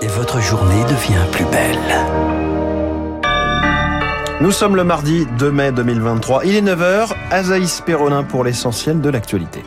et 0.00 0.06
votre 0.06 0.40
journée 0.40 0.82
devient 0.84 1.24
plus 1.32 1.44
belle. 1.46 1.78
Nous 4.40 4.52
sommes 4.52 4.76
le 4.76 4.84
mardi 4.84 5.26
2 5.38 5.50
mai 5.50 5.72
2023. 5.72 6.44
Il 6.44 6.54
est 6.54 6.62
9h. 6.62 7.12
Azaïs 7.30 7.80
Perronin 7.84 8.22
pour 8.22 8.44
l'essentiel 8.44 9.00
de 9.00 9.10
l'actualité. 9.10 9.64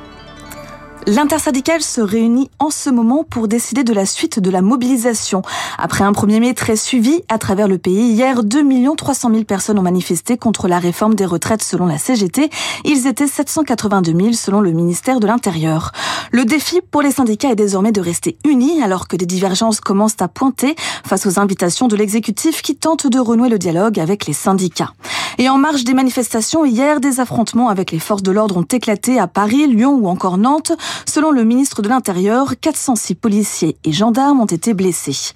L'intersyndicale 1.07 1.81
se 1.81 1.99
réunit 1.99 2.51
en 2.59 2.69
ce 2.69 2.91
moment 2.91 3.23
pour 3.23 3.47
décider 3.47 3.83
de 3.83 3.91
la 3.91 4.05
suite 4.05 4.39
de 4.39 4.51
la 4.51 4.61
mobilisation. 4.61 5.41
Après 5.79 6.03
un 6.03 6.11
1er 6.11 6.39
mai 6.39 6.53
très 6.53 6.75
suivi 6.75 7.23
à 7.27 7.39
travers 7.39 7.67
le 7.67 7.79
pays, 7.79 8.11
hier, 8.11 8.43
2 8.43 8.95
300 8.95 9.31
000 9.31 9.43
personnes 9.45 9.79
ont 9.79 9.83
manifesté 9.83 10.37
contre 10.37 10.67
la 10.67 10.77
réforme 10.77 11.15
des 11.15 11.25
retraites 11.25 11.63
selon 11.63 11.87
la 11.87 11.97
CGT. 11.97 12.51
Ils 12.85 13.07
étaient 13.07 13.27
782 13.27 14.13
000 14.15 14.33
selon 14.33 14.61
le 14.61 14.71
ministère 14.71 15.19
de 15.19 15.25
l'Intérieur. 15.25 15.91
Le 16.31 16.45
défi 16.45 16.81
pour 16.91 17.01
les 17.01 17.11
syndicats 17.11 17.49
est 17.49 17.55
désormais 17.55 17.91
de 17.91 18.01
rester 18.01 18.37
unis 18.45 18.83
alors 18.83 19.07
que 19.07 19.15
des 19.15 19.25
divergences 19.25 19.79
commencent 19.79 20.21
à 20.21 20.27
pointer 20.27 20.75
face 21.03 21.25
aux 21.25 21.39
invitations 21.39 21.87
de 21.87 21.95
l'exécutif 21.95 22.61
qui 22.61 22.75
tente 22.75 23.07
de 23.07 23.19
renouer 23.19 23.49
le 23.49 23.57
dialogue 23.57 23.99
avec 23.99 24.27
les 24.27 24.33
syndicats. 24.33 24.93
Et 25.37 25.49
en 25.49 25.57
marge 25.57 25.83
des 25.83 25.93
manifestations, 25.93 26.65
hier, 26.65 26.99
des 26.99 27.19
affrontements 27.19 27.69
avec 27.69 27.91
les 27.91 27.99
forces 27.99 28.21
de 28.21 28.31
l'ordre 28.31 28.57
ont 28.57 28.61
éclaté 28.63 29.19
à 29.19 29.27
Paris, 29.27 29.65
Lyon 29.65 29.97
ou 29.99 30.07
encore 30.07 30.37
Nantes. 30.37 30.73
Selon 31.05 31.31
le 31.31 31.43
ministre 31.43 31.81
de 31.81 31.89
l'Intérieur, 31.89 32.53
406 32.59 33.15
policiers 33.15 33.77
et 33.83 33.91
gendarmes 33.91 34.39
ont 34.39 34.45
été 34.45 34.73
blessés. 34.73 35.33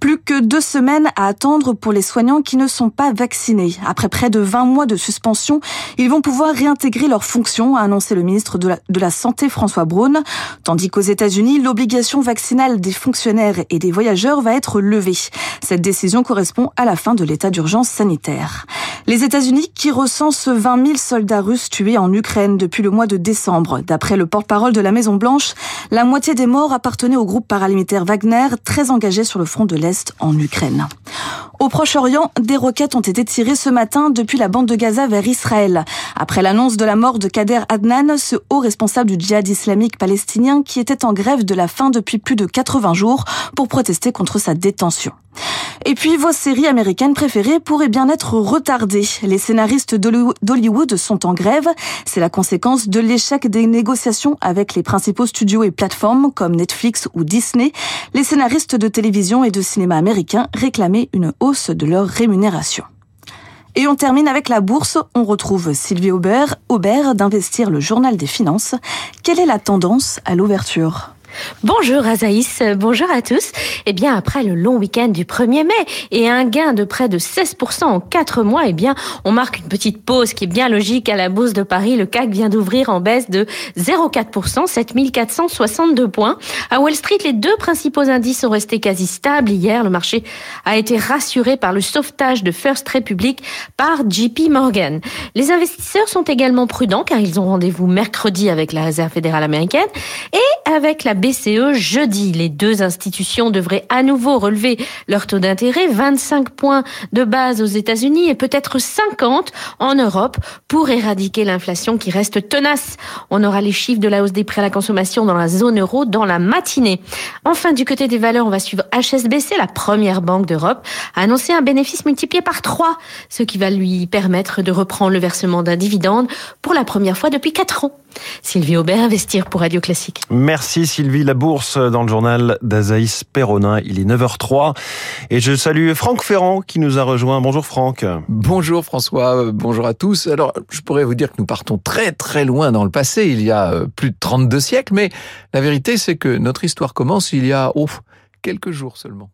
Plus 0.00 0.18
que 0.18 0.40
deux 0.40 0.62
semaines 0.62 1.08
à 1.14 1.26
attendre 1.26 1.74
pour 1.74 1.92
les 1.92 2.00
soignants 2.00 2.40
qui 2.40 2.56
ne 2.56 2.66
sont 2.66 2.88
pas 2.88 3.12
vaccinés. 3.12 3.76
Après 3.86 4.08
près 4.08 4.30
de 4.30 4.40
20 4.40 4.64
mois 4.64 4.86
de 4.86 4.96
suspension, 4.96 5.60
ils 5.98 6.08
vont 6.08 6.22
pouvoir 6.22 6.54
réintégrer 6.54 7.06
leurs 7.06 7.24
fonctions, 7.24 7.76
a 7.76 7.82
annoncé 7.82 8.14
le 8.14 8.22
ministre 8.22 8.56
de 8.56 8.68
la, 8.68 8.78
de 8.88 8.98
la 8.98 9.10
Santé 9.10 9.50
François 9.50 9.84
Braun. 9.84 10.22
Tandis 10.64 10.88
qu'aux 10.88 11.02
États-Unis, 11.02 11.60
l'obligation 11.60 12.22
vaccinale 12.22 12.80
des 12.80 12.92
fonctionnaires 12.92 13.56
et 13.68 13.78
des 13.78 13.92
voyageurs 13.92 14.40
va 14.40 14.54
être 14.54 14.80
levée. 14.80 15.18
Cette 15.62 15.82
décision 15.82 16.22
correspond 16.22 16.70
à 16.76 16.86
la 16.86 16.96
fin 16.96 17.14
de 17.14 17.24
l'état 17.24 17.50
d'urgence 17.50 17.88
sanitaire. 17.88 18.66
Les 19.10 19.24
États-Unis 19.24 19.72
qui 19.74 19.90
recensent 19.90 20.46
20 20.46 20.86
000 20.86 20.96
soldats 20.96 21.40
russes 21.40 21.68
tués 21.68 21.98
en 21.98 22.12
Ukraine 22.12 22.56
depuis 22.56 22.80
le 22.80 22.90
mois 22.90 23.08
de 23.08 23.16
décembre. 23.16 23.80
D'après 23.80 24.16
le 24.16 24.24
porte-parole 24.24 24.72
de 24.72 24.80
la 24.80 24.92
Maison-Blanche, 24.92 25.54
la 25.90 26.04
moitié 26.04 26.36
des 26.36 26.46
morts 26.46 26.72
appartenaient 26.72 27.16
au 27.16 27.24
groupe 27.24 27.48
paramilitaire 27.48 28.04
Wagner, 28.04 28.46
très 28.64 28.92
engagé 28.92 29.24
sur 29.24 29.40
le 29.40 29.46
front 29.46 29.64
de 29.64 29.74
l'Est 29.74 30.12
en 30.20 30.38
Ukraine. 30.38 30.86
Au 31.58 31.68
Proche-Orient, 31.68 32.30
des 32.40 32.56
roquettes 32.56 32.94
ont 32.94 33.00
été 33.00 33.24
tirées 33.24 33.56
ce 33.56 33.68
matin 33.68 34.10
depuis 34.10 34.38
la 34.38 34.46
bande 34.46 34.66
de 34.66 34.76
Gaza 34.76 35.08
vers 35.08 35.26
Israël. 35.26 35.84
Après 36.14 36.40
l'annonce 36.40 36.76
de 36.76 36.84
la 36.84 36.94
mort 36.94 37.18
de 37.18 37.26
Kader 37.26 37.62
Adnan, 37.68 38.16
ce 38.16 38.36
haut 38.48 38.60
responsable 38.60 39.10
du 39.10 39.26
djihad 39.26 39.48
islamique 39.48 39.98
palestinien 39.98 40.62
qui 40.62 40.78
était 40.78 41.04
en 41.04 41.12
grève 41.12 41.44
de 41.44 41.54
la 41.56 41.66
faim 41.66 41.90
depuis 41.90 42.18
plus 42.18 42.36
de 42.36 42.46
80 42.46 42.94
jours 42.94 43.24
pour 43.56 43.66
protester 43.66 44.12
contre 44.12 44.38
sa 44.38 44.54
détention. 44.54 45.10
Et 45.86 45.94
puis 45.94 46.16
vos 46.16 46.32
séries 46.32 46.66
américaines 46.66 47.14
préférées 47.14 47.58
pourraient 47.58 47.88
bien 47.88 48.08
être 48.08 48.34
retardées. 48.34 49.08
Les 49.22 49.38
scénaristes 49.38 49.94
d'Hollywood 49.94 50.96
sont 50.96 51.24
en 51.24 51.32
grève. 51.32 51.68
C'est 52.04 52.20
la 52.20 52.28
conséquence 52.28 52.88
de 52.88 53.00
l'échec 53.00 53.48
des 53.48 53.66
négociations 53.66 54.36
avec 54.40 54.74
les 54.74 54.82
principaux 54.82 55.26
studios 55.26 55.62
et 55.62 55.70
plateformes 55.70 56.32
comme 56.32 56.54
Netflix 56.54 57.08
ou 57.14 57.24
Disney. 57.24 57.72
Les 58.12 58.24
scénaristes 58.24 58.76
de 58.76 58.88
télévision 58.88 59.42
et 59.42 59.50
de 59.50 59.62
cinéma 59.62 59.96
américains 59.96 60.48
réclamaient 60.54 61.08
une 61.14 61.32
hausse 61.40 61.70
de 61.70 61.86
leur 61.86 62.06
rémunération. 62.06 62.84
Et 63.76 63.86
on 63.86 63.94
termine 63.94 64.28
avec 64.28 64.48
la 64.48 64.60
bourse. 64.60 64.98
On 65.14 65.24
retrouve 65.24 65.72
Sylvie 65.72 66.10
Aubert, 66.10 66.56
Aubert 66.68 67.14
d'Investir 67.14 67.70
le 67.70 67.80
Journal 67.80 68.16
des 68.16 68.26
Finances. 68.26 68.74
Quelle 69.22 69.38
est 69.38 69.46
la 69.46 69.58
tendance 69.58 70.20
à 70.24 70.34
l'ouverture? 70.34 71.14
Bonjour 71.62 72.06
Azaïs, 72.06 72.62
bonjour 72.76 73.10
à 73.10 73.22
tous. 73.22 73.52
Eh 73.86 73.92
bien, 73.92 74.16
après 74.16 74.42
le 74.42 74.54
long 74.54 74.76
week-end 74.76 75.08
du 75.08 75.24
1er 75.24 75.64
mai 75.64 75.86
et 76.10 76.28
un 76.28 76.44
gain 76.44 76.72
de 76.72 76.84
près 76.84 77.08
de 77.08 77.18
16% 77.18 77.84
en 77.84 78.00
4 78.00 78.42
mois, 78.42 78.62
eh 78.66 78.72
bien, 78.72 78.94
on 79.24 79.32
marque 79.32 79.58
une 79.58 79.68
petite 79.68 80.04
pause 80.04 80.32
qui 80.32 80.44
est 80.44 80.46
bien 80.46 80.68
logique 80.68 81.08
à 81.08 81.16
la 81.16 81.28
Bourse 81.28 81.52
de 81.52 81.62
Paris. 81.62 81.96
Le 81.96 82.06
CAC 82.06 82.30
vient 82.30 82.48
d'ouvrir 82.48 82.88
en 82.88 83.00
baisse 83.00 83.30
de 83.30 83.46
0,4%, 83.78 84.66
7462 84.66 86.08
points. 86.08 86.38
À 86.70 86.80
Wall 86.80 86.94
Street, 86.94 87.18
les 87.24 87.32
deux 87.32 87.56
principaux 87.58 88.08
indices 88.08 88.40
sont 88.40 88.50
restés 88.50 88.80
quasi 88.80 89.06
stables. 89.06 89.50
Hier, 89.50 89.84
le 89.84 89.90
marché 89.90 90.24
a 90.64 90.76
été 90.76 90.96
rassuré 90.96 91.56
par 91.56 91.72
le 91.72 91.80
sauvetage 91.80 92.42
de 92.42 92.52
First 92.52 92.88
Republic 92.88 93.42
par 93.76 94.08
JP 94.08 94.48
Morgan. 94.50 95.00
Les 95.34 95.50
investisseurs 95.50 96.08
sont 96.08 96.22
également 96.22 96.66
prudents 96.66 97.04
car 97.04 97.20
ils 97.20 97.38
ont 97.38 97.44
rendez-vous 97.44 97.86
mercredi 97.86 98.48
avec 98.50 98.72
la 98.72 98.84
Réserve 98.84 99.12
fédérale 99.12 99.42
américaine 99.42 99.86
et 100.32 100.72
avec 100.72 101.04
la 101.04 101.14
BCE 101.20 101.74
jeudi. 101.74 102.32
Les 102.32 102.48
deux 102.48 102.82
institutions 102.82 103.50
devraient 103.50 103.86
à 103.88 104.02
nouveau 104.02 104.38
relever 104.38 104.78
leur 105.06 105.26
taux 105.26 105.38
d'intérêt, 105.38 105.86
25 105.86 106.50
points 106.50 106.82
de 107.12 107.24
base 107.24 107.62
aux 107.62 107.66
États-Unis 107.66 108.28
et 108.28 108.34
peut-être 108.34 108.78
50 108.78 109.52
en 109.78 109.94
Europe 109.94 110.38
pour 110.66 110.90
éradiquer 110.90 111.44
l'inflation 111.44 111.98
qui 111.98 112.10
reste 112.10 112.48
tenace. 112.48 112.96
On 113.30 113.44
aura 113.44 113.60
les 113.60 113.72
chiffres 113.72 114.00
de 114.00 114.08
la 114.08 114.22
hausse 114.22 114.32
des 114.32 114.44
prix 114.44 114.60
à 114.60 114.64
la 114.64 114.70
consommation 114.70 115.24
dans 115.24 115.34
la 115.34 115.48
zone 115.48 115.78
euro 115.78 116.04
dans 116.04 116.24
la 116.24 116.38
matinée. 116.38 117.00
Enfin, 117.44 117.72
du 117.72 117.84
côté 117.84 118.08
des 118.08 118.18
valeurs, 118.18 118.46
on 118.46 118.50
va 118.50 118.58
suivre 118.58 118.84
HSBC, 118.92 119.56
la 119.58 119.66
première 119.66 120.22
banque 120.22 120.46
d'Europe, 120.46 120.86
a 121.14 121.22
annoncé 121.22 121.52
un 121.52 121.62
bénéfice 121.62 122.04
multiplié 122.04 122.42
par 122.42 122.62
3, 122.62 122.98
ce 123.28 123.42
qui 123.42 123.58
va 123.58 123.70
lui 123.70 124.06
permettre 124.06 124.62
de 124.62 124.72
reprendre 124.72 125.12
le 125.12 125.18
versement 125.18 125.62
d'un 125.62 125.76
dividende 125.76 126.28
pour 126.62 126.74
la 126.74 126.84
première 126.84 127.18
fois 127.18 127.30
depuis 127.30 127.52
4 127.52 127.84
ans. 127.84 127.92
Sylvie 128.42 128.76
Aubert, 128.76 129.00
Investir 129.00 129.46
pour 129.46 129.60
Radio 129.60 129.80
Classique. 129.80 130.20
Merci 130.30 130.86
Sylvie. 130.86 131.09
La 131.10 131.34
bourse 131.34 131.76
dans 131.76 132.02
le 132.02 132.08
journal 132.08 132.56
d'Azaïs 132.62 133.24
Perronin. 133.24 133.80
Il 133.80 133.98
est 133.98 134.04
9h03 134.04 134.76
et 135.28 135.40
je 135.40 135.56
salue 135.56 135.92
Franck 135.92 136.22
Ferrand 136.22 136.60
qui 136.60 136.78
nous 136.78 137.00
a 137.00 137.02
rejoint. 137.02 137.40
Bonjour 137.40 137.66
Franck. 137.66 138.06
Bonjour 138.28 138.84
François, 138.84 139.50
bonjour 139.50 139.86
à 139.86 139.94
tous. 139.94 140.28
Alors, 140.28 140.52
je 140.70 140.80
pourrais 140.82 141.02
vous 141.02 141.16
dire 141.16 141.32
que 141.32 141.36
nous 141.38 141.46
partons 141.46 141.78
très 141.78 142.12
très 142.12 142.44
loin 142.44 142.70
dans 142.70 142.84
le 142.84 142.90
passé, 142.90 143.26
il 143.26 143.42
y 143.42 143.50
a 143.50 143.72
euh, 143.72 143.86
plus 143.96 144.12
de 144.12 144.16
32 144.20 144.60
siècles, 144.60 144.94
mais 144.94 145.10
la 145.52 145.60
vérité 145.60 145.96
c'est 145.96 146.16
que 146.16 146.38
notre 146.38 146.62
histoire 146.62 146.94
commence 146.94 147.32
il 147.32 147.44
y 147.44 147.52
a 147.52 147.72
oh, 147.74 147.88
quelques 148.40 148.70
jours 148.70 148.96
seulement. 148.96 149.30